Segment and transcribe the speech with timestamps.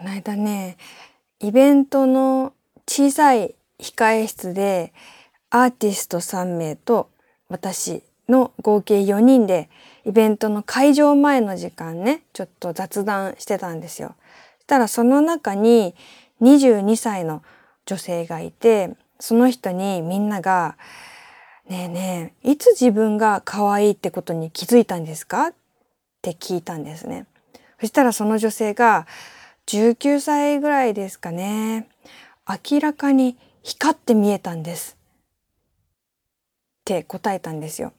[0.00, 0.78] この間ね、
[1.40, 2.54] イベントの
[2.88, 4.94] 小さい控え室で
[5.50, 7.10] アーティスト3名と
[7.50, 9.68] 私の合計4人で
[10.06, 14.14] イベントの会場前の時間ね、ちょっと雑談してたんですよ。
[14.60, 15.94] そしたらその中に
[16.40, 17.42] 22歳の
[17.84, 20.78] 女性がいて、その人にみんなが、
[21.68, 25.48] ねえねえ、いつ自分が可愛いってことに気づいたんですか？
[25.48, 25.54] っ
[26.22, 27.26] て聞いたんですね。
[27.78, 29.06] そしたらその女性が、
[29.66, 31.88] 19歳ぐらいですかね。
[32.70, 34.96] 明らかに光って見えたんです。
[36.80, 37.92] って答えたんですよ。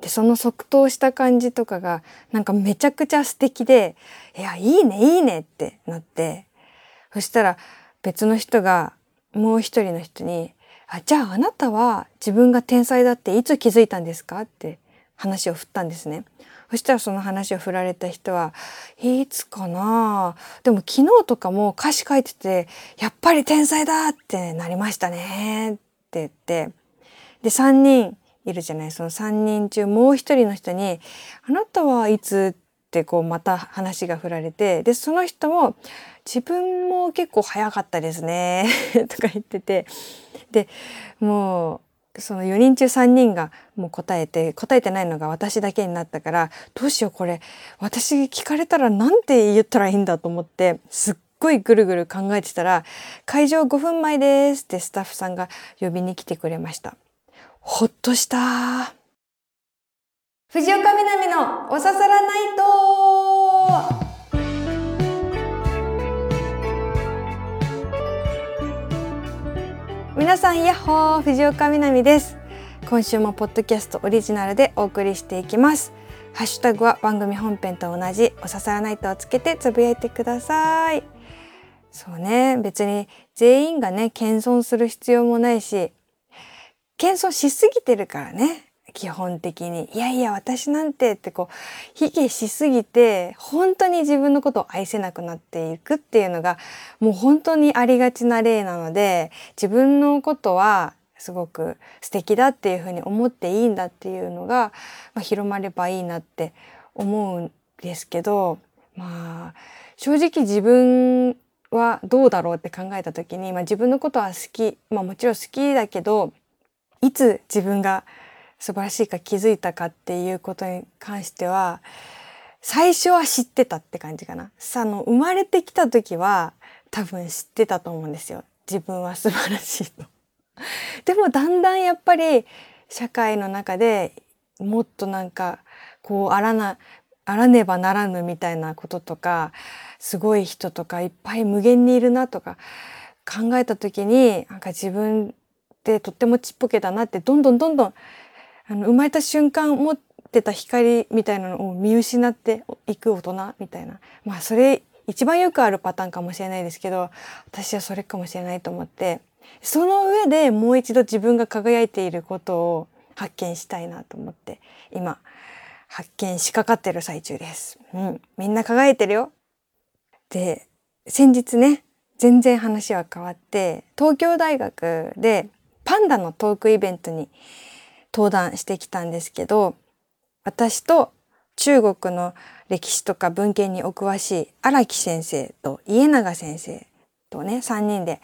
[0.00, 3.96] で、その即答した感じとかが、なんかめちゃくちゃ素敵で、
[4.36, 6.46] いや、いいね、いいねってなって、
[7.12, 7.58] そしたら
[8.02, 8.92] 別の人が、
[9.32, 10.52] もう一人の人に、
[10.86, 14.40] あ、じゃああなたは自分が天才だっていつ気づいたんですか？
[14.42, 14.78] って
[15.16, 16.24] 話を振ったんですね。
[16.74, 18.52] そしたらその話を振られた人は、
[19.00, 20.34] いつかな
[20.64, 22.66] でも昨日とかも歌詞書いてて、
[22.98, 24.08] やっぱり天才だ！
[24.08, 25.74] ってなりましたね。
[25.74, 25.76] っ
[26.10, 26.70] て言って、
[27.42, 28.90] で、3人いるじゃない？
[28.90, 30.98] その3人中もう1人の人に、
[31.48, 32.56] あなたはいつ？
[32.56, 35.76] ってこうまた話が振られて、で、その人も、
[36.26, 38.66] 自分も結構早かったですね
[39.08, 39.86] とか言ってて、
[40.50, 40.68] で、
[41.20, 41.80] もう、
[42.20, 47.40] その4人中3人がもう答えて答えてないのが私だけになったからどうしようこれ。
[47.78, 52.84] 私聞かれたらなんて言ったらいいんだと思ってすっごいぐるぐる考えてたら
[53.26, 55.48] 会場5分前ですってスタッフさんが
[55.80, 56.96] 呼びに来てくれました。
[57.60, 58.94] ほっとした。
[60.48, 64.03] 藤岡みなみのおささらナイト。
[70.24, 72.38] 皆さんやっほー藤岡みなみです。
[72.88, 75.92] 今週もポッドキャストオリジナルでお送りしていきます。
[76.32, 81.02] ハッシュタグは番組本編と同じおささらナイトをつけてつぶやいてください。
[81.90, 82.56] そうね。
[82.56, 85.92] 別に全員がね謙遜する必要もないし
[86.96, 88.63] 謙遜しすぎてるからね。
[88.94, 89.90] 基本的に。
[89.92, 91.54] いやいや、私なんてってこう、
[91.94, 96.56] 卑下しすぎて、本当に自分のことを愛せなくなっていくっていうのが、
[97.00, 104.72] もう本当にありがちな例なので、自分のことはすごく素敵だっていうふうに思っていいんだっていうのが、
[105.14, 106.54] まあ、広まればいいなって
[106.94, 107.52] 思うん
[107.82, 108.58] ですけど、
[108.94, 109.54] まあ、
[109.96, 111.36] 正直自分
[111.70, 116.32] はどうだろうって考えた時に、まあ、自分のことは好き、まあもちろん好きだけど、
[117.00, 118.04] いつ自分が
[118.58, 121.82] 素晴らしいか気づいたかっていうことに関しては、
[122.60, 124.50] 最初は知ってたって感じかな。
[124.58, 126.54] さあの、生まれてきた時は
[126.90, 128.44] 多分知ってたと思うんですよ。
[128.66, 130.04] 自分は素晴らしいと。
[131.04, 132.46] でもだんだんやっぱり
[132.88, 134.14] 社会の中で
[134.58, 135.58] もっとなんか
[136.02, 136.78] こうあらな、
[137.24, 139.52] あらねばならぬみたいなこととか、
[139.98, 142.56] すごい人とかいっぱい無限にいるなとか
[143.26, 145.32] 考えた時に、なんか自分っ
[145.82, 147.94] てとってもちっぽけだなってどんどんどんどん
[148.66, 149.98] あの、生まれた瞬間持っ
[150.30, 154.00] てた光みたいなのを見失っていく大人みたいな。
[154.24, 157.10] まあ、それ一番よくあるパターンかもしれないですけど、
[157.46, 159.20] 私はそれかもしれないと思って、
[159.60, 164.60] その上でもう一度自分が輝いていることを発見したいなと思って、
[164.90, 165.18] 今、
[165.88, 167.78] 発見しかかってる最中です。
[167.92, 168.20] うん。
[168.36, 169.32] みんな輝いてるよ。
[170.30, 170.66] で、
[171.06, 171.84] 先日ね、
[172.18, 175.48] 全然話は変わって、東京大学で
[175.84, 177.28] パンダのトークイベントに
[178.14, 179.74] 登壇してきたんですけど、
[180.44, 181.12] 私と
[181.56, 182.34] 中国の
[182.68, 186.86] 歴史とか文献にお詳しい荒木先生と家永先生
[187.30, 188.20] とね、3人で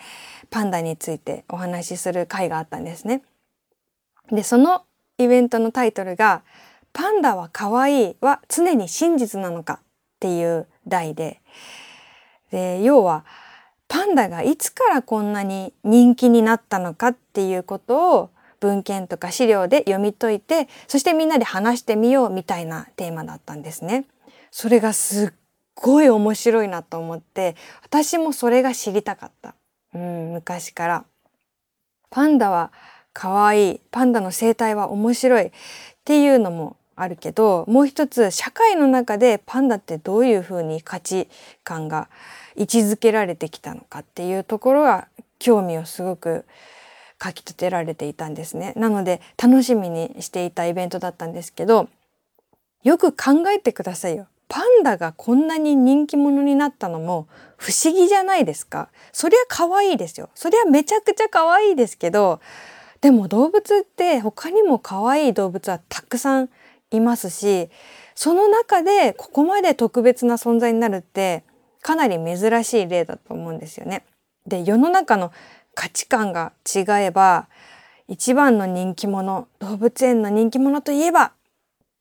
[0.51, 3.23] パンダについてお話しする会があったんですね。
[4.31, 4.85] で、その
[5.19, 6.43] イベントのタイトルが、
[6.93, 9.79] パンダは可愛いは常に真実なのかっ
[10.21, 11.41] ていう題で、
[12.51, 13.25] で、要は、
[13.89, 24.05] パンダがいつからこんなに人気になったのかっていうことを文献とか資料で読み解いて、そしてみんなで話してみようみたいなテーマだったんですね。
[24.51, 25.31] それがすっ
[25.75, 29.55] ごい面白いなと思って、私もそれが知りたかった。
[29.95, 31.05] うん、昔から。
[32.11, 32.73] パンダは
[33.13, 35.51] 可愛い、パンダの生態は面白いっ
[36.05, 41.29] ていうのもあるけど、もう一つ社会の中でパンダってどういうふうに価値
[41.65, 42.09] 観が
[42.57, 45.09] 位置づけられてきたのかっていうところが
[45.39, 46.45] 興味をすごく
[47.23, 48.73] 書き立てられていたんですね。
[48.77, 51.89] なので楽しみにしていたイベントだったんですけど、
[52.83, 54.27] よく考えてくださいよ。
[54.49, 58.89] パンダがこんなに人気者になったのも不思議じゃないですか。
[59.13, 60.29] そりゃ可愛いですよ。
[60.35, 62.41] そりゃめちゃくちゃ可愛いですけど、
[63.01, 66.51] でも動物って他にも可愛い動物はたくさん
[66.91, 67.71] いますし、
[68.15, 71.45] その中でここまで特別な存在になるって
[71.81, 74.05] かなり珍しい例だと思うんですよね。
[74.47, 75.33] で世の中の
[75.75, 77.49] 価値観が違えば
[78.09, 81.33] 一番の人気者動物園の人気者といえば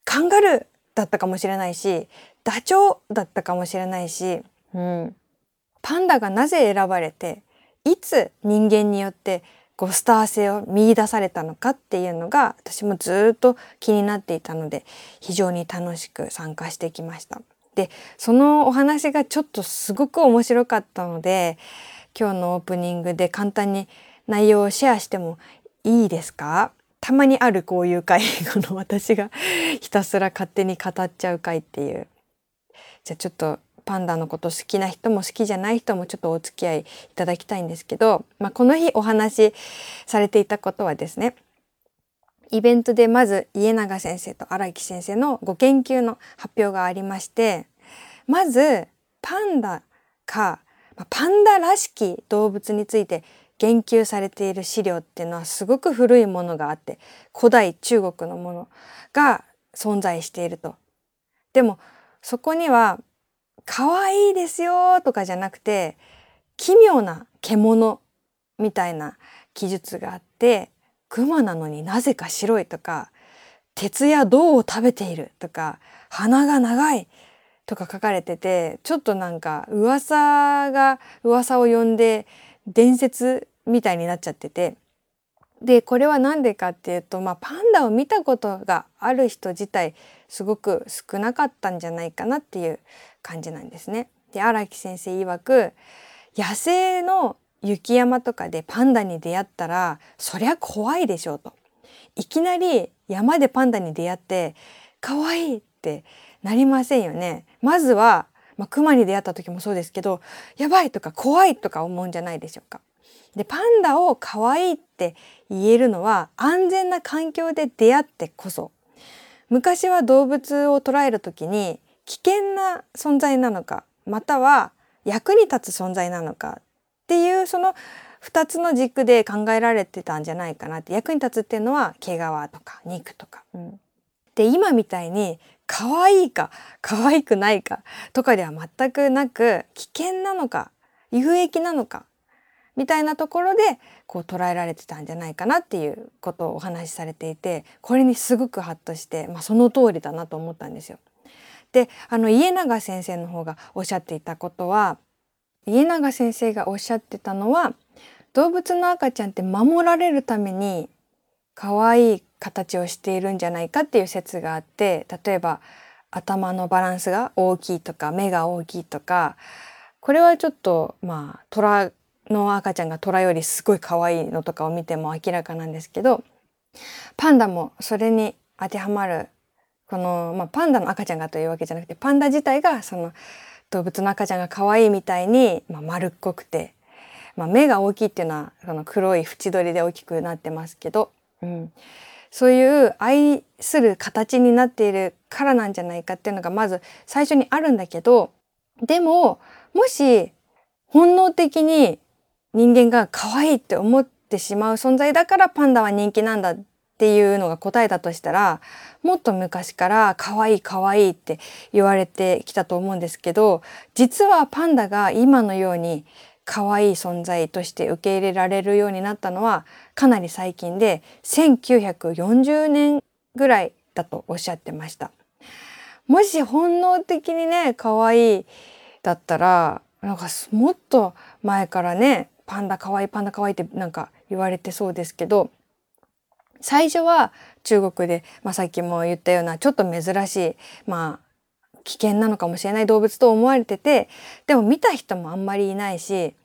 [0.06, 2.08] カンガルーだったかもしれないし
[2.44, 4.42] ダチョウだったかもしれないし、
[4.74, 5.16] うん、
[5.82, 7.44] パンダがなぜ選ばれて
[7.86, 9.44] いつ人間によって
[9.76, 14.86] こスター性を見出されたのかっていうのが私もずっと気になっていたので
[15.22, 17.42] 非常に楽しく参加してきました。
[17.76, 21.58] でそのお話がちょっとすごく面白かったので
[22.18, 23.88] 今日のオープニングで簡単に
[24.28, 25.38] 内容をシェアしても
[25.84, 26.72] いいですか？
[27.02, 28.22] たまにあるこういう回
[28.54, 29.32] この私が
[29.80, 32.08] ひたすら勝手に語っちゃう回っていう。
[33.04, 36.86] じゃあちょっとパンダのこと好きな人も好きじゃない人もちょっとお付き合いい
[37.16, 39.54] ただきたいんですけど、まあ、この日お話し
[40.06, 41.36] されていたことはですね
[42.52, 47.66] イベントでまず家永先生と荒木先生のご研究の発表がありまして
[48.28, 48.88] まず
[49.22, 49.82] パンダ
[50.28, 50.60] か
[51.10, 53.24] パンダらしき動物について
[53.58, 57.00] 言及されている資料っていうのはすごく古いものがあって
[57.38, 58.70] 古代中国のもの
[59.14, 59.44] が
[59.76, 60.76] 存在していると。
[61.54, 61.80] でも
[62.22, 63.00] そこには
[63.66, 65.98] 可愛いですよとかじゃなくて
[66.58, 68.02] 奇妙な獣
[68.58, 69.18] みたいな
[69.54, 70.72] 記述があって
[71.08, 73.12] 熊なのになぜか白いとか
[73.76, 75.80] 鉄や銅を食べているとか
[76.10, 77.08] 鼻が長い
[77.70, 82.26] とか書かれててちょっとなんか噂が噂を呼んで
[82.66, 84.76] 伝説みたいになっちゃってて
[85.62, 89.94] でこれは何でかっていうと、まあ、パンダを見たことがある人自体
[90.28, 92.80] すごく少なかったんじゃないかなっていう
[93.22, 94.10] 感じなんですね。
[94.34, 95.74] で荒木先生曰く
[96.36, 101.54] 野生の雪山とかでパンダに出会ったらそりゃ怖いでしょうと。
[102.16, 104.56] いきなり山でパンダに出会って
[105.02, 106.04] 可愛いって
[106.44, 107.46] なりませんよね。
[107.62, 108.28] まずは、
[108.58, 110.22] まあ、熊に出会った時もそうですけど
[110.58, 112.82] やばいとか怖いとか思うんじゃないでしょうか。
[113.36, 115.16] でパンダを可愛いって
[115.50, 118.72] 言えるのは安全な環境で出会ってこそ
[119.50, 124.72] 昔は動物を捉える時に危険な存在なのかまたは
[125.06, 126.62] 役に立つ存在なのかっ
[127.08, 127.76] ていうその
[128.24, 132.20] 2つの軸で考えられてたんじゃないかなって役に立つっていうのは毛皮
[132.52, 133.44] とか肉とか。
[133.54, 133.80] うん、
[134.40, 135.38] で今みたいに
[135.68, 136.50] 可愛いか
[136.80, 137.84] 可愛くないか
[138.14, 140.72] とかでは全くなく危険なのか
[141.12, 142.06] 有益なのか
[142.78, 143.62] みたいなところで
[144.06, 151.00] こう捉えられてたんじゃないかなっていうことをお話しされていてこれにすごくハッとして、まあ、その通りだなと思ったんですよ。
[151.74, 155.00] であの家永先生の方がおっしゃっていたことは
[155.66, 157.74] 家永先生がおっしゃってたのは
[158.32, 160.88] 動物の赤ちゃんって守られるために
[161.56, 165.60] 可愛い形をしているんじゃないかっていう説があって例えば
[166.12, 169.36] 頭のバランスが大きいとか目が大きいとか
[170.00, 171.92] これはちょっとまあ虎
[172.30, 176.24] の赤ちゃんが虎よりすごい可愛いのとかを見ても明らかなんですけど
[177.18, 179.28] パンダもそれに当てはまる
[179.88, 183.14] この、まあ、パンダの赤ちゃんがというわけじゃなくてパンダ自体がその
[183.72, 186.74] 動物の赤ちゃんが可愛いみたいに、まあ、丸っこくて、
[187.36, 191.12] まあ、目が大きいっていうのはその黒い縁取りで大きくなってますけど、
[191.42, 191.72] うん、
[192.32, 198.32] そういう愛する形になっているからなんじゃないかっていうのがまず最初にあるんだけど
[198.86, 199.40] でも
[199.74, 200.32] もし
[200.88, 202.00] 本能的に
[202.54, 206.58] 人間が可愛いって思ってしまう存在だからパンダは人気なんだっ
[206.98, 208.60] ていうのが答えだとしたら
[209.04, 211.40] もっと昔から可愛い可愛いって
[211.72, 213.62] 言われてきたと思うんですけど
[213.94, 216.06] 実はパンダが今のように
[216.50, 223.04] 可愛い存在として受け入れられるようになったのはかなり最近で1940年
[223.36, 225.12] ぐらいだとおっしゃってました。
[226.08, 228.46] もし本能的にね可愛い
[229.04, 231.14] だったらなんかもっと
[231.44, 235.52] 前からねパンダかわいパンダかわいいってなんか言われてそうですけど
[236.62, 240.56] 最初は中国で、まあ、さっきも言ったようなちょっと珍しい
[240.88, 241.29] まあ
[241.84, 244.10] 危険なのかもしれない動物と思われてて
[244.48, 246.36] でも見た人もあんまりいないし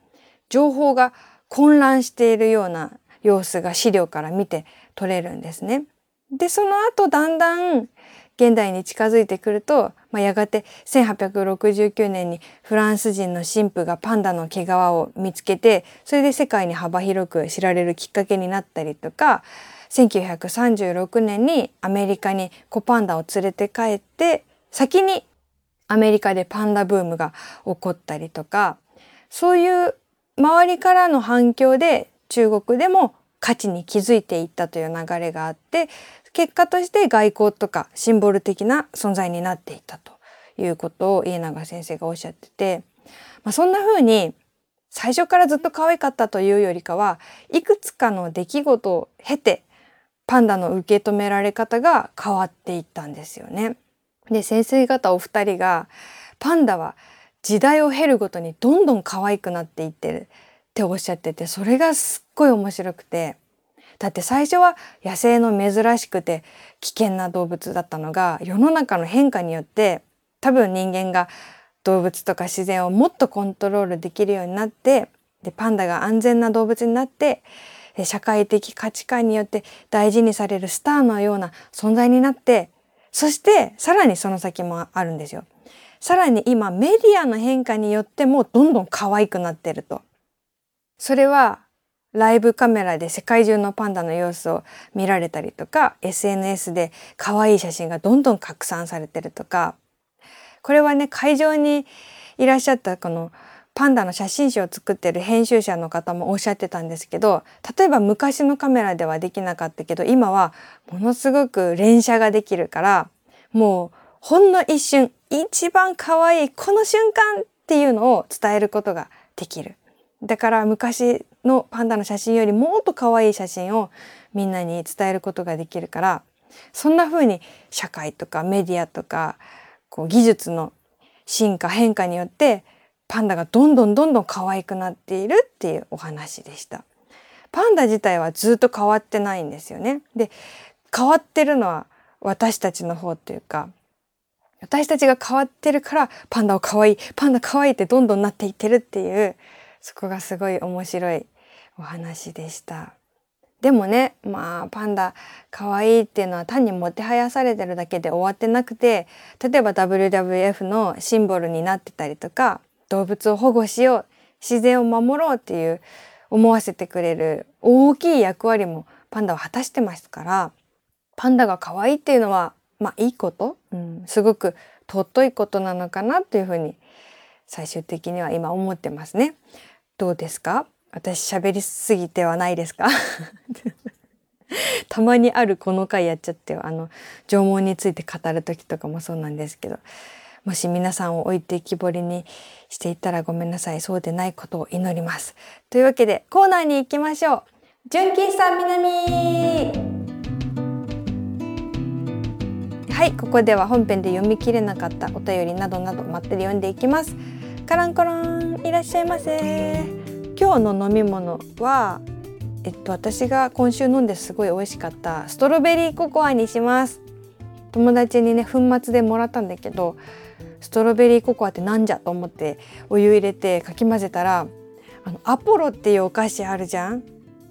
[0.48, 1.12] 情報が
[1.48, 5.84] 混乱しているような様子が資料から見て取れるんですね。
[6.30, 7.88] でその後だんだん
[8.36, 19.44] 現代に近づいてくると、まあ、やがて1869年にフランス人の神父がパンダの毛皮を見つけてそれで世界に幅広く知られるきっかけになったりとか
[19.90, 25.24] 1936年にアメリカに子パンダを連れて帰って先に
[25.86, 27.32] アメリカでパンダブームが
[27.64, 28.76] 起こったりとか
[29.30, 29.94] そういう
[30.36, 35.88] 周りからの反響で中国でも価値に気づいていったという流れがあって
[36.32, 40.12] 結果として外交とかシンボル的な存在になっていったと
[40.58, 42.82] いうことを家永先生がおっしゃってて
[43.44, 44.34] まあ、そんな風に
[44.90, 47.20] 最初からずっと可愛かったというよりかは
[47.52, 49.62] いくつかの出来事を経て
[50.26, 53.76] パンダの受け止められ方が変わっていったんですよね。
[54.30, 55.88] で先生方お二人が
[56.38, 56.96] パンダは
[57.42, 60.26] 時代を経るごとにどんどん可愛くなっていってるっ
[60.74, 63.36] ておっしゃっててそれがすっごい面白くて。
[63.98, 66.42] だって最初は野生の珍しくて
[66.80, 70.02] 危険な動物だったのが世の中の変化によって
[70.40, 71.28] 多分人間が
[71.84, 75.08] 動物とか自然をもっとコントロールできるようになって
[75.42, 77.42] でパンダが安全な動物になって
[78.02, 82.70] 社会的価値観によって大事にされるスターのような存在になって
[83.14, 85.44] そしてさらにその先もあるんですよ。
[86.00, 90.02] さらに今メディアの変化によってもどんどん可愛くなってると。
[90.98, 91.60] それは
[92.12, 94.64] ライブカメラで世界中のパンダの様子を
[94.96, 99.76] 見られたりとか SNS で可愛い写真がどんどん拡散されてるとか
[100.62, 101.86] これはね会場に
[102.36, 103.30] いらっしゃったこの
[103.74, 107.42] パンダの写真集を作ってる編集者の方もおっしゃってたんですけど
[107.76, 110.52] 例えば昔のカメラではできなかったけど今は
[110.90, 113.10] ものすごく連写ができるから
[113.52, 119.74] もうほんの一瞬一番可愛いこの瞬間っていうのを伝えることができる。
[120.22, 123.90] だから昔のパンダの写真よりもっと可愛い写真を
[124.32, 126.22] みんなに伝えることができるから
[126.72, 129.36] そんな風に社会とかメディアとか
[129.90, 130.72] こう技術の
[131.26, 132.64] 進化変化によって
[133.08, 136.84] パンダがどんどんどんどん可愛くなっているっていうお話でした。
[137.52, 140.02] パンダ自体はずっと変わってないんですよね。
[140.16, 140.30] で
[140.94, 141.86] 変わってるのは
[142.20, 143.68] 私たちの方っていうか
[144.60, 149.36] 私たちが変わってるからパンダを可愛いパンダ可愛いってどんどんなっていってるっていう
[149.80, 151.26] そこがすごい面白い
[151.78, 152.94] お話でした。
[153.60, 155.14] でもねまあパンダ
[155.50, 159.06] 可愛いっていうのは単にもてはやされてるだけで終わってなくて
[159.42, 164.06] 例えば WWF のシンボルになってたりとか動物を保護しよう
[164.40, 165.80] 自然を守ろうっていう
[166.30, 170.52] 思わせてくれる大きい役割もパンダは果たしてますから
[171.16, 174.54] パンダが可愛いっていうのはまあいいこと、うん、すごく
[174.90, 176.76] 尊いことなのかなというふうに
[177.46, 179.34] 最終的には今思ってますね。
[179.96, 180.66] どうですか？
[180.90, 182.88] 私喋りすぎてはないですか？
[184.88, 186.88] たまにあるこの回やっちゃってあの
[187.26, 189.78] 縄文について語る時とかもそうなんですけど。
[190.44, 192.26] もし皆さんを置いてきぼりに
[192.68, 193.80] していたらごめんなさい。
[193.80, 195.34] そうでないことを祈ります。
[195.70, 197.42] というわけでコーナーに行きましょう。
[197.90, 199.72] 純喫茶南。
[202.92, 207.16] はいここでは本編で読み切れなかったお便りなどなどまったり読んでいきます。
[207.66, 209.82] カランコロンいらっしゃいませ。
[210.38, 212.02] 今日の飲み物は
[212.64, 217.00] えっと私が今週飲んですごい美味しかったストロベリーココアにします。
[217.72, 219.96] 友達にね粉末でもらったんだけど
[220.64, 224.46] ストロベリーココアってなんじゃと思ってお湯入れてかき混ぜたら
[225.04, 227.02] あのアポロっていうお菓子あるじゃん？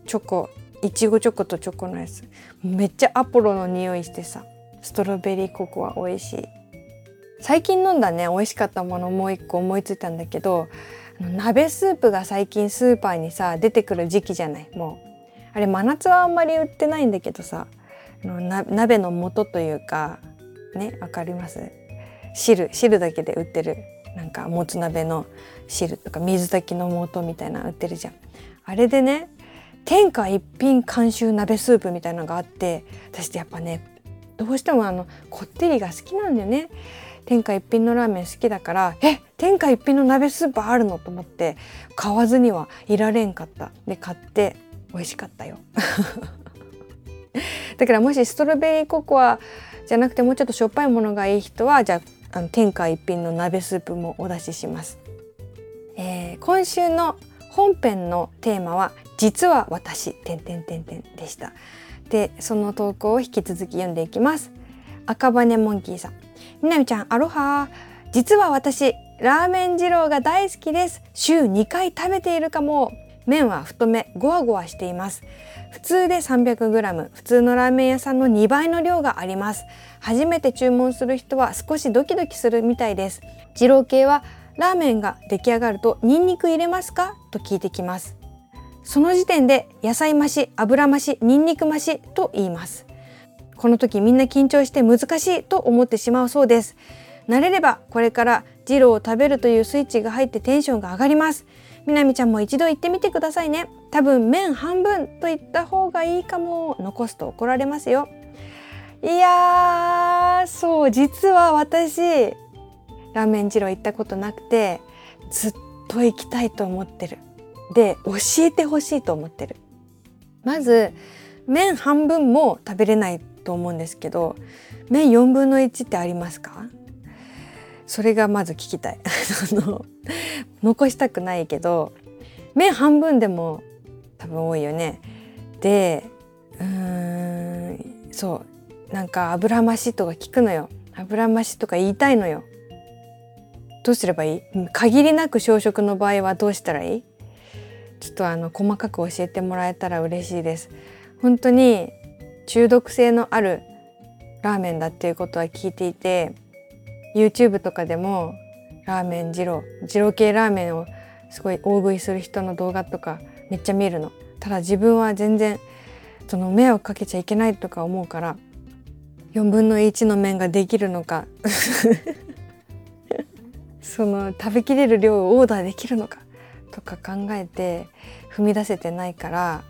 [0.05, 0.50] チョコ。
[0.82, 2.24] いちごチョコとチョコのやつ。
[2.63, 4.43] めっちゃアポロの匂いしてさ
[4.82, 6.46] ストロベリーココア美味しい。
[7.39, 10.67] 最近飲んだね美味しかったものもう一個思いついたんだけど
[11.20, 15.08] 鍋スープが最近スーパーにさ出てくる時期じゃないもう。
[15.55, 17.67] あれ真夏はあんまり売ってないんだけどさ
[18.24, 20.20] 鍋の素というか
[20.74, 21.72] ねわかります？
[22.34, 23.78] 汁汁だけで売ってる
[24.16, 25.25] なんかもつ鍋の
[25.68, 28.13] 汁とか水炊きの素みたいな売ってるじゃん。
[28.66, 29.30] あれでね
[29.86, 33.86] 天下一品監修鍋スープみたいなのがあって私ってやっぱね
[34.38, 36.70] どうしてもあのこってりが好きなんだよね。
[37.25, 41.56] 天下一品のラーメン好きだからえ天下一品の鍋スープあるのと思って
[41.96, 43.72] 買わずにはいられんかった。
[43.88, 44.56] で買って
[44.94, 45.58] 美味しかったよ。
[47.78, 49.40] だからもしストロベリーココア
[49.88, 52.02] じゃなくてもうちょっとしょっぱいものがいい人はじゃあ
[52.34, 54.98] あの天下一品の鍋スープもお出しします、
[55.96, 57.16] えー、今週の
[57.52, 61.54] 本編のテーマは実は私てんてんてんてんでした。
[62.10, 64.52] でその投稿を引き続き読んでいきます。
[65.06, 66.13] 赤羽モンキーさん。
[66.62, 67.70] みなみちゃんアロハ。
[68.12, 71.02] 実は私ラーメン二郎が大好きです。
[71.13, 72.92] 週2回食べているかも。
[73.25, 75.24] 麺は太めゴワゴワしています。
[75.74, 79.65] 普通で 300g 普通のラーメン屋さんの2倍の量があります。
[80.00, 83.22] 初めて注文する人は少しドキドキするみたいです。
[83.60, 84.24] 二郎系は
[84.56, 87.15] ラーメンが出来上がるとニンニク入れますか？
[87.32, 88.15] と聞いてきます。
[88.84, 92.86] その時点で野菜増し油増しニンニク増しと言います。
[93.58, 96.75] この時みんな緊張して難しいと思ってしまうそうです。
[97.27, 101.48] 慣れればこれからジローを食べるというスイッチが入ってテンションが上がります。
[101.86, 108.08] みなみちゃんも一度言ってみてくださいね多分麺半分と言った方がいいかも残すと怒られますよ。
[109.04, 112.00] いやそう実は私
[113.13, 114.80] ラーメン二郎行ったことなくて
[115.30, 115.54] ずっ
[115.90, 117.18] と行きたいと思ってる。
[117.75, 118.13] で教
[118.44, 119.58] えてほしいと思ってる。
[120.44, 120.94] まず
[121.48, 124.36] 麺半分も食べれないと思うんですけど
[124.90, 126.66] 麺4分の1ってありますか？
[127.86, 129.00] それがまず聞きたい。
[130.63, 131.94] 残したくないけど
[132.56, 133.62] 麺半分でも
[134.18, 135.02] 多分多いよね。
[135.60, 136.04] で
[136.60, 136.66] うー
[137.72, 138.44] んそ
[138.92, 140.70] うなんか油増しとか聞くのよ。
[140.96, 142.44] 油増しとか言いたいのよ。
[143.84, 144.42] どうすればいい？
[144.72, 147.04] 限りなく小食の場合はどうしたらいい？
[148.00, 150.70] ちょっとあの細かく教えてもらえたら嬉しいです。
[151.22, 151.90] 本当に
[152.46, 153.62] 中毒性のある
[154.42, 156.36] ラーメンだっていうことは聞いていて
[157.15, 158.36] YouTube とかでも
[158.86, 160.86] ラーメン二郎二郎系ラーメンを
[161.29, 164.12] すごい大食いする人の動画とかめっちゃ見るの。
[164.39, 165.58] ただ自分は全然
[166.27, 168.36] その迷惑かけちゃいけないとか思うから
[169.34, 171.25] 4分の1の麺ができるのか
[173.82, 176.20] その食べきれる量をオーダーできるのか
[176.72, 177.88] とか考えて
[178.36, 179.63] 踏み出せてないから、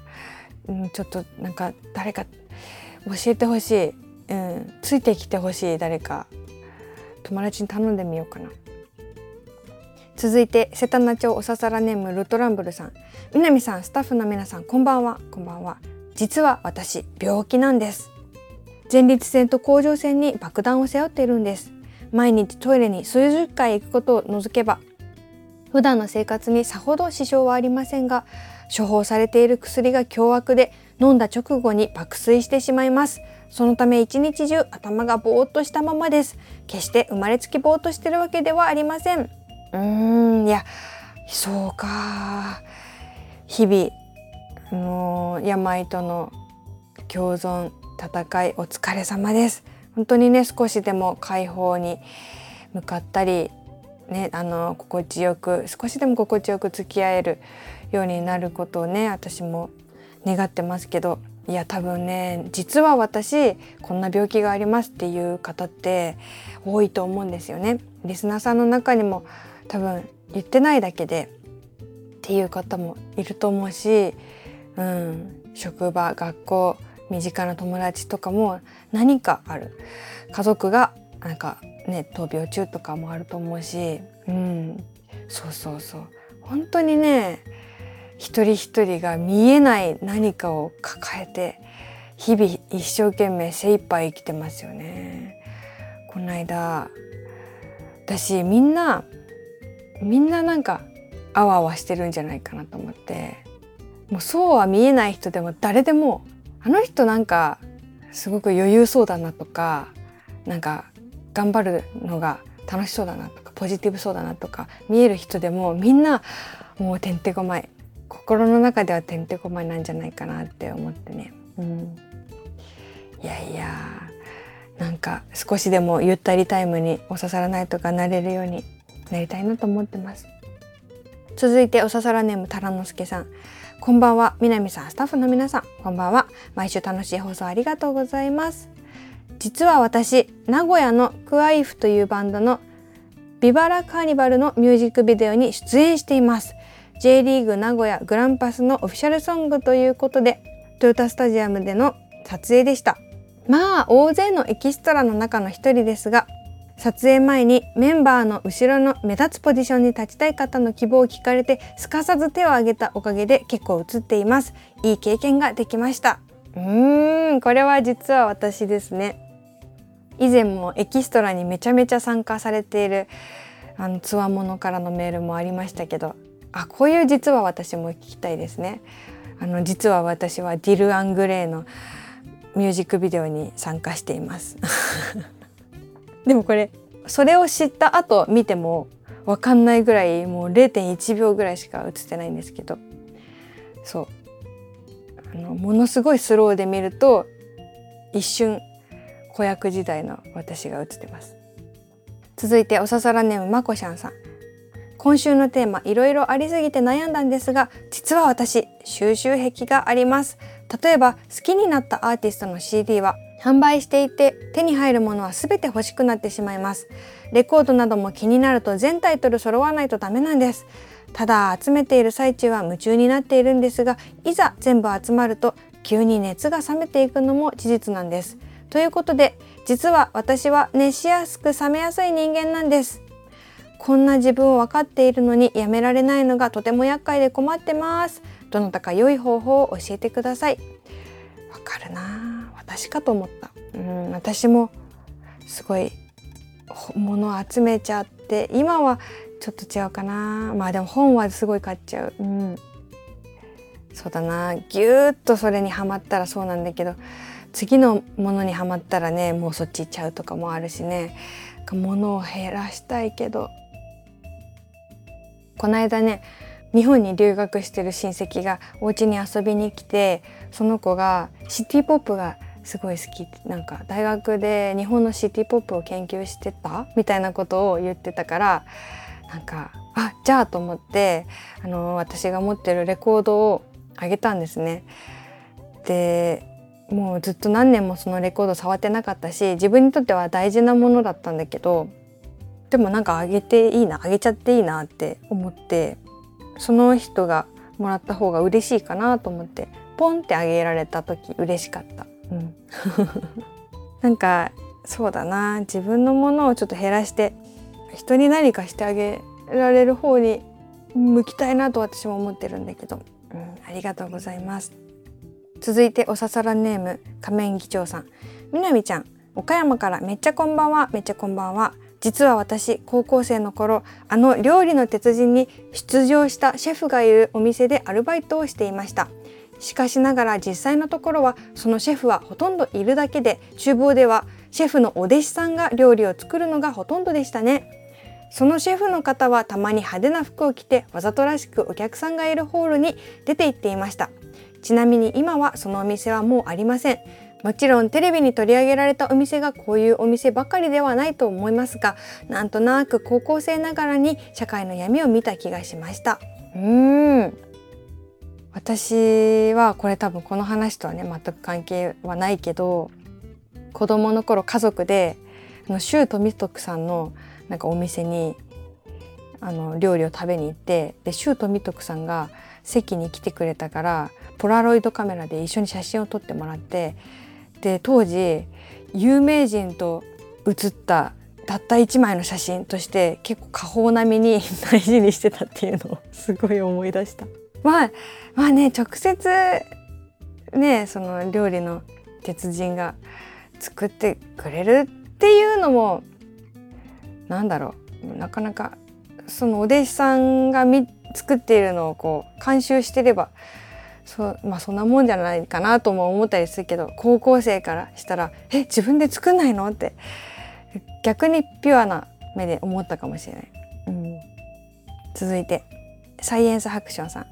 [0.67, 3.93] うん、ちょっとなんか誰か教えてほしい、
[4.29, 6.27] うん、ついてきてほしい誰か。
[7.23, 8.49] 友達に頼んでみようかな。
[10.15, 12.93] 続いて瀬田名町おささらネームルトランブルさん。
[13.33, 15.19] 南さんスタッフの皆さんこんばんは。
[15.31, 15.77] こんばんは。
[16.15, 18.11] 実は私病気なんです。
[18.91, 21.73] 前立腺と甲状腺に爆弾を背負っているんです。
[22.13, 24.77] 毎日トイレに数十回行くことを除けば
[25.71, 28.25] 普段の生活にさほど支障はありませんが
[28.75, 33.21] 処方されている薬が凶悪で飲んだ直後に爆睡してしまいます。
[33.49, 36.37] そのため一日中頭がぼーっとしたままです。
[36.65, 39.19] 決して生まれつきぼーっとしてるわけではありません。
[39.19, 40.63] うーんいや
[41.27, 42.61] そうか。
[43.45, 43.89] 日々
[44.71, 46.31] の病との
[47.07, 49.63] 共存戦いお疲れ様です。
[49.95, 51.99] 本当にね少しでも解放に
[52.73, 53.51] 向かったり
[54.09, 57.39] ねあの心地よく少しでも心地よく付き合える
[57.95, 59.69] ようになることをね私も
[60.25, 66.17] 願ってますけどいや多分ね実は私こんな病気がありますっていう方って
[66.65, 67.79] 多いと思うんですよね。
[68.05, 69.25] リスナーさんの中にも
[69.67, 71.29] 多分言ってないだけで
[71.83, 71.85] っ
[72.21, 74.13] ていう方もいると思うし、
[74.77, 76.77] うん、職場学校
[77.09, 79.77] 身近な友達とかも何かある
[80.31, 84.83] 家族がなんかね闘病中とかもあると思うし、うん、
[85.27, 86.07] そうそうそう
[86.41, 87.39] 本当にね
[88.17, 91.59] 一人一人が見えない何かを抱えて
[92.15, 95.41] 日々一生懸命精一杯生きてますよね。
[96.09, 96.89] この間
[98.05, 99.03] 私みんな
[100.01, 100.81] みんななんか
[101.33, 103.43] あわあわしてるんじゃないかなと思って
[104.09, 106.25] もうそうは見えない人でも誰でも
[106.61, 107.57] あの人なんか
[108.11, 109.87] すごく余裕そうだなとか
[110.45, 110.85] なんか
[111.33, 112.39] 頑張るのが
[112.71, 116.21] 楽しそうだなとかポジティブそうだなとか見える人でもみんな
[116.77, 117.69] もうてんてこまい
[118.13, 121.97] 心の中ではてんてこまいなんじゃないかなって思ってね、うん、
[123.21, 123.67] いやいや
[124.77, 128.63] なんか少しでもゆったりタイムにお刺さらないとかなれるように
[129.11, 130.27] なりたいなと思ってます。
[131.35, 133.27] 続いてお刺さらネームタラノスケさん。
[133.79, 134.35] こんばんは。
[134.39, 135.63] 南さんスタッフの皆さん。
[135.83, 136.27] こんばんは。
[136.55, 138.69] 毎週楽しい放送ありがとうございます。
[139.39, 142.59] 実は私名古屋のクワイフというバンドの
[143.41, 146.55] ビバラカーニバルのミュージックビデオに出演しています。
[147.03, 150.41] J リーグ名古屋グランパスのオフィシャルソングということで
[150.79, 152.97] トヨタスタジアムでの撮影でした。
[153.45, 156.27] まあ大勢のエキストラの中の一人ですが
[156.77, 164.53] 撮影前にメンバーの後ろの目立つポジションに立ちたい方の希望を聞かれてすかさず手を挙げたおかげで結構映っています。
[164.81, 166.21] いい経験ができました。
[166.55, 169.19] うーんこれは実は私ですね。
[170.19, 173.07] 以前もエキストラにめちゃめちゃ参加されている
[173.75, 176.15] あのつわものからのメールもありましたけど
[176.53, 178.79] あこういう実は私も聞きたいですね。
[179.39, 181.65] あの実は私はディル・アングレイの
[182.55, 184.57] ミュージックビデオに参加しています。
[186.25, 186.69] でもこれ
[187.07, 188.87] それを知った後見ても
[189.25, 192.77] 分かんないぐらいもう0.1秒ぐらいしか映ってないんですけど。
[193.83, 194.07] そう。
[195.35, 197.25] あのものすごいスローで見ると
[198.13, 198.61] 一瞬
[199.33, 201.35] 子役時代の私が映ってます。
[202.37, 204.22] 続いておささらネームまこしゃんさん。
[205.03, 210.37] 今週のテーマいろいろありすぎて悩んだんですが実は私収集癖があります。
[210.81, 216.87] 例えば好きになったアーティストの CD は販売していて手に入るものは全て欲しくなってしまいます。
[217.33, 220.65] レコードなども気になると全タイトル揃わないとダメなんです。
[221.11, 228.37] ただ集めている最中は夢中になっているんですがいざ全部集まると急に熱が冷めていくのも事実なんです。
[228.69, 233.02] ということで実は私は熱しやすく冷めやすい人間なんです。
[233.85, 238.21] こんな自分を分かっているのにやめられないのがとても厄介で困ってます。
[238.49, 240.57] どなたか良い方法を教えてください。
[241.51, 242.49] わかるな。
[242.55, 243.51] 私かと思った。
[243.73, 244.71] うん私も
[245.45, 245.91] すごい
[246.95, 249.01] 物を集めちゃって今は
[249.41, 250.53] ちょっと違うかな。
[250.55, 252.13] まあでも本はすごい買っちゃう。
[252.17, 252.55] うん。
[253.93, 254.55] そうだな。
[254.55, 256.95] ぎゅーっとそれにはまったらそうなんだけど
[257.51, 261.17] 次のものにはまったらねもうそっち行っちゃうとかもあるしね。
[261.73, 263.49] 物を減らしたいけど。
[265.63, 266.21] この間ね
[266.75, 270.21] 日本に留学してる親戚がお家に遊びに来て
[270.51, 276.85] その子がシティポップがすごい好きなんか大学で日本のシティポップを研究してた？
[276.97, 278.65] みたいなことを言ってたから
[279.29, 281.27] なんかあじゃあと思って
[281.63, 283.63] あの私が持ってるレコードを
[283.95, 284.83] あげたんですね。
[285.85, 286.43] で
[286.89, 291.87] もうずっと何年もそのレコード触ってなかったし自分にとっては大事なものだったんだけど
[292.73, 295.99] でもなんかあげていいなあげちゃっていいなって思って
[296.57, 297.45] その人が
[297.77, 302.07] もらった方が嬉しいかなと思ってポンってあげられた時嬉しかった。
[302.31, 302.55] うん、
[304.01, 304.51] なんか
[304.85, 305.59] そうだな。
[305.59, 307.35] 自分のものをちょっと減らして
[307.93, 310.41] 人に何かしてあげられる方に
[310.95, 313.01] 向きたいなと私も思ってるんだけど、
[313.35, 314.71] うん、ありがとうございます。
[315.61, 318.07] 続いておささらネーム仮面議長さん。
[318.51, 319.05] みなみちゃん
[319.35, 321.75] 岡山からめっちゃこんばんはめっちゃこんばんは。
[322.03, 329.07] 実は私高校生の頃あの料理の鉄人に出場したシェフがいるお店でアルバイトをしていました。
[329.59, 337.69] しかしながら実際のところはそのシェフはほとんどいるだけで厨房ではシェフのお弟子さんが料理を作るのがほとんどでしたね。
[338.31, 344.09] そのシェフの方はたまに派手な服を着てわざとらしくお客さんがいるホールに出て行っていました。
[344.61, 346.97] ちなみに今はそのお店はもうありません。
[347.43, 351.97] もちろんテレビに取り上げられたお店がこういうお店ばかりではないと思いますが
[352.29, 356.19] なんとなく高校生ながらに社会の闇を見た気がしました。
[356.55, 357.37] うーん。
[358.53, 362.91] 私はこれ多分この話とはね全く関係はないけど
[363.73, 365.17] 子供の頃家族で
[365.67, 367.13] あのシュー富徳さんの
[367.49, 368.35] なんかお店に
[369.41, 372.29] あの料理を食べに行ってでシュー富徳さんが
[372.63, 376.95] 席に来てくれたからポラロイドカメラで一緒に写真を撮ってもらって
[377.63, 378.43] で当時
[378.93, 380.03] 有名人と
[380.45, 381.13] 写った
[381.45, 387.25] たった1枚の写真として結構過方並みに 大事にしてたっていうのをすごい思い出した。
[387.63, 387.91] まあ
[388.35, 389.29] まあね直接
[390.51, 391.83] ねその料理の
[392.21, 392.95] 鉄人が
[393.59, 396.03] 作ってくれるっていうのも
[397.29, 398.73] なんだろうなかなか
[399.27, 400.65] そのお弟子さんが
[401.15, 403.29] 作っているのをこう監修してれば
[404.15, 409.93] そまあそんなもんじゃないかなとも思ったりするけど高校生からしたら「え自分で作んないの?」って
[411.03, 413.51] 逆にピュアな目で思ったかもしれない。
[413.87, 414.19] うん、
[415.15, 415.63] 続いて
[416.21, 417.25] サイエンスハクションさん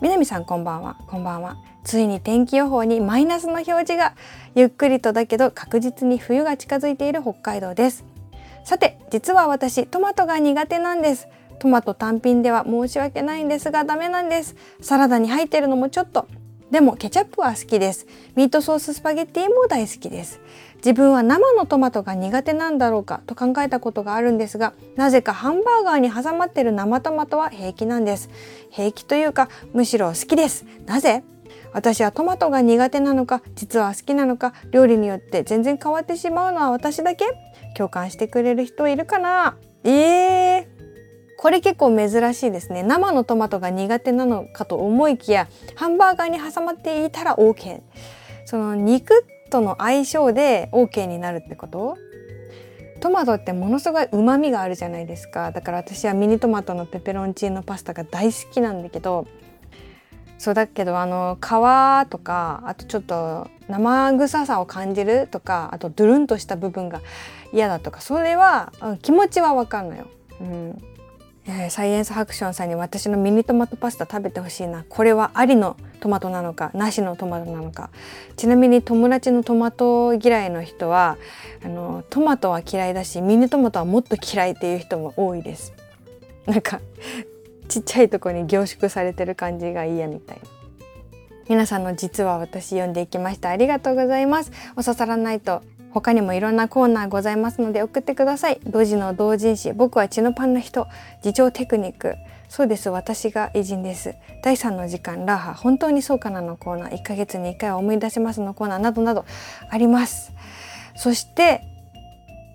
[0.00, 0.96] 南さんこんばんは。
[1.08, 1.56] こんばんは。
[1.84, 4.14] ついに天気予報にマイナスの表示が
[4.54, 8.04] ゆっくりとだけど確実に冬が近づいている北海道です。
[8.64, 11.28] さて実は私トマトが苦手なんです。
[11.58, 14.56] トマト単品では申し訳ないんですがダメなんです。
[14.80, 16.26] サラダに入ってるのもちょっと。
[16.70, 18.06] でもケチャップは好きです。
[18.36, 20.40] ミートソーススパゲッティも大好きです。
[20.76, 28.28] 自分は生のトマトが苦手なんだろうかと考えたことがあるんですがなぜかハンバーガーに挟まってる生トマトは平気なんです。
[28.70, 30.66] 平気というかむしろ好きです。
[30.86, 31.24] なぜ？
[31.72, 37.24] 私はトマトが苦手なのか実は好きなのか料理によって全然変わってしまうのは私だけ？
[37.76, 39.56] 共感してくれる人いるかな？
[39.84, 40.66] えー、
[41.38, 42.82] これ結構珍しいですね。
[42.82, 47.80] 生のトマトが苦手なのかと思いきやハンバーガーに挟まっていたら OK
[48.44, 51.96] その肉との相性で OK になるってこと？
[53.00, 55.52] トマトってものすごい旨味があるじゃないですか。
[55.52, 59.28] だから私はミニトマトのペペロンチーノパスタが大好きなんだけど
[60.38, 67.00] そうだけどあの皮とかあとちょっと生臭さを感じるとかあとドゥルンとした部分が
[67.52, 68.72] 嫌だとかそれは
[69.02, 70.06] 気持ちはわかんないよ。
[70.40, 70.82] うん。
[71.50, 74.84] え、サイエンスハクションさんに私のミニトマトパスタ食べてほしいな。
[74.86, 77.88] これはありのトマトなのかなしのトマトなのか。
[78.36, 81.16] ちなみに友達のトマト嫌いの人は
[81.64, 85.72] あのトマトは嫌いだしミニトマトはもっと嫌いっていう人も多いです。
[86.44, 86.80] なんか
[87.68, 90.42] ちっちゃいとこに凝縮されてる感じが嫌みたいな。
[91.48, 93.48] 皆さんの実は私読んでいきました。
[93.48, 94.52] ありがとうございます。
[94.76, 95.62] お刺さらないと。
[95.92, 98.60] 他にもいろんなコーナーございますので送ってください。
[98.64, 100.86] 同時の同人誌僕は血のパンの人。
[101.24, 102.14] 自重テクニック。
[102.48, 104.14] そうです私が偉人です。
[104.42, 105.54] 第3の時間ラーハ。
[105.54, 106.92] 本当にそうかなのコーナー。
[106.92, 109.24] 1ヶ月に1回は思い出しますのコーナーなどなど
[109.70, 110.32] あります。
[110.96, 111.62] そして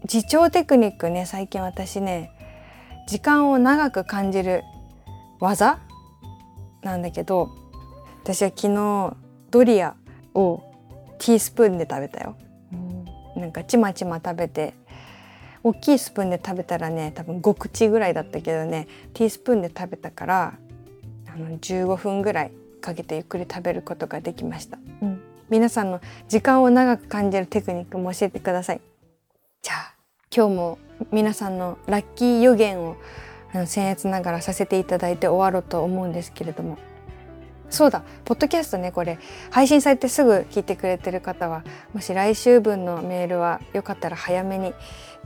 [0.04, 1.26] 自重テクニックね。
[1.26, 2.32] 最近私ね
[3.08, 4.64] 時間を長く感じる
[5.40, 5.80] 技？
[6.82, 7.50] なんだけど
[8.24, 9.16] 私は昨日
[9.50, 9.96] ドリア
[10.34, 10.62] を
[11.20, 12.36] ティースプーンで食べたよ。
[13.44, 14.74] なんかちまちま食べて
[15.64, 20.54] 大きいスプーンで食べたらね多分5口ぐらいだったけどねティースプーンで食べたから
[21.28, 28.82] あの15分ぐらいかけてゆっくり食べることができました、うん、皆さんの時間を長く感じるテクニックも教えてください。
[29.62, 29.96] じゃあ
[30.34, 30.80] 今日も
[31.12, 32.96] 皆さんのラッキー予言を
[33.54, 36.78] あの僭越ながらさせていただいて終わろうと思うんですけれども。
[37.74, 39.18] そうだポッドキャストねこれ
[39.50, 44.74] 配信されてすぐ聞いてくれてる方はもし来週分のメールはよかったら早めに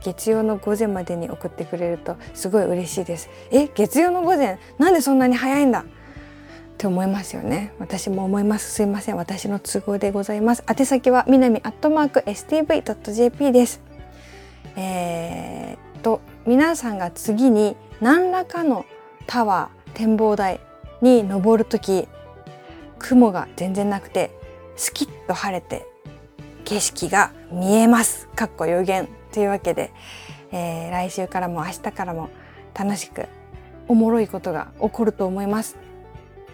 [0.00, 3.28] 月曜の午前までに送ってくれるとすごい嬉しいです。
[3.50, 5.80] え月曜の午前なんでそんなに早いんだ？
[5.80, 5.84] っ
[6.78, 7.72] て思いますよね。
[7.80, 8.72] 私も思います。
[8.72, 9.16] すいません。
[9.16, 10.62] 私の都合でございます。
[10.68, 13.80] 宛先は南アットマーク stv.jp です。
[14.76, 18.86] えー、と皆さんが次に何らかの
[19.26, 20.60] タワー展望台
[21.02, 22.06] に登る時
[22.98, 24.30] 雲が全然なくて
[24.76, 25.86] スキッと晴れて
[26.64, 28.28] 景色が見えます。
[28.28, 29.92] かっこ予言というわけで、
[30.52, 32.30] えー、来週からも明日からも
[32.78, 33.26] 楽しく
[33.88, 35.76] おもろいことが起こると思います。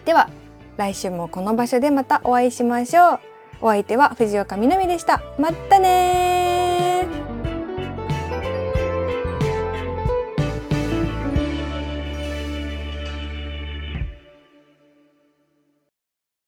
[0.05, 0.29] では
[0.77, 3.19] 来週もこの場所でまたお会いしましょう。
[3.61, 5.21] お相手は藤岡みなみでした。
[5.37, 7.34] またね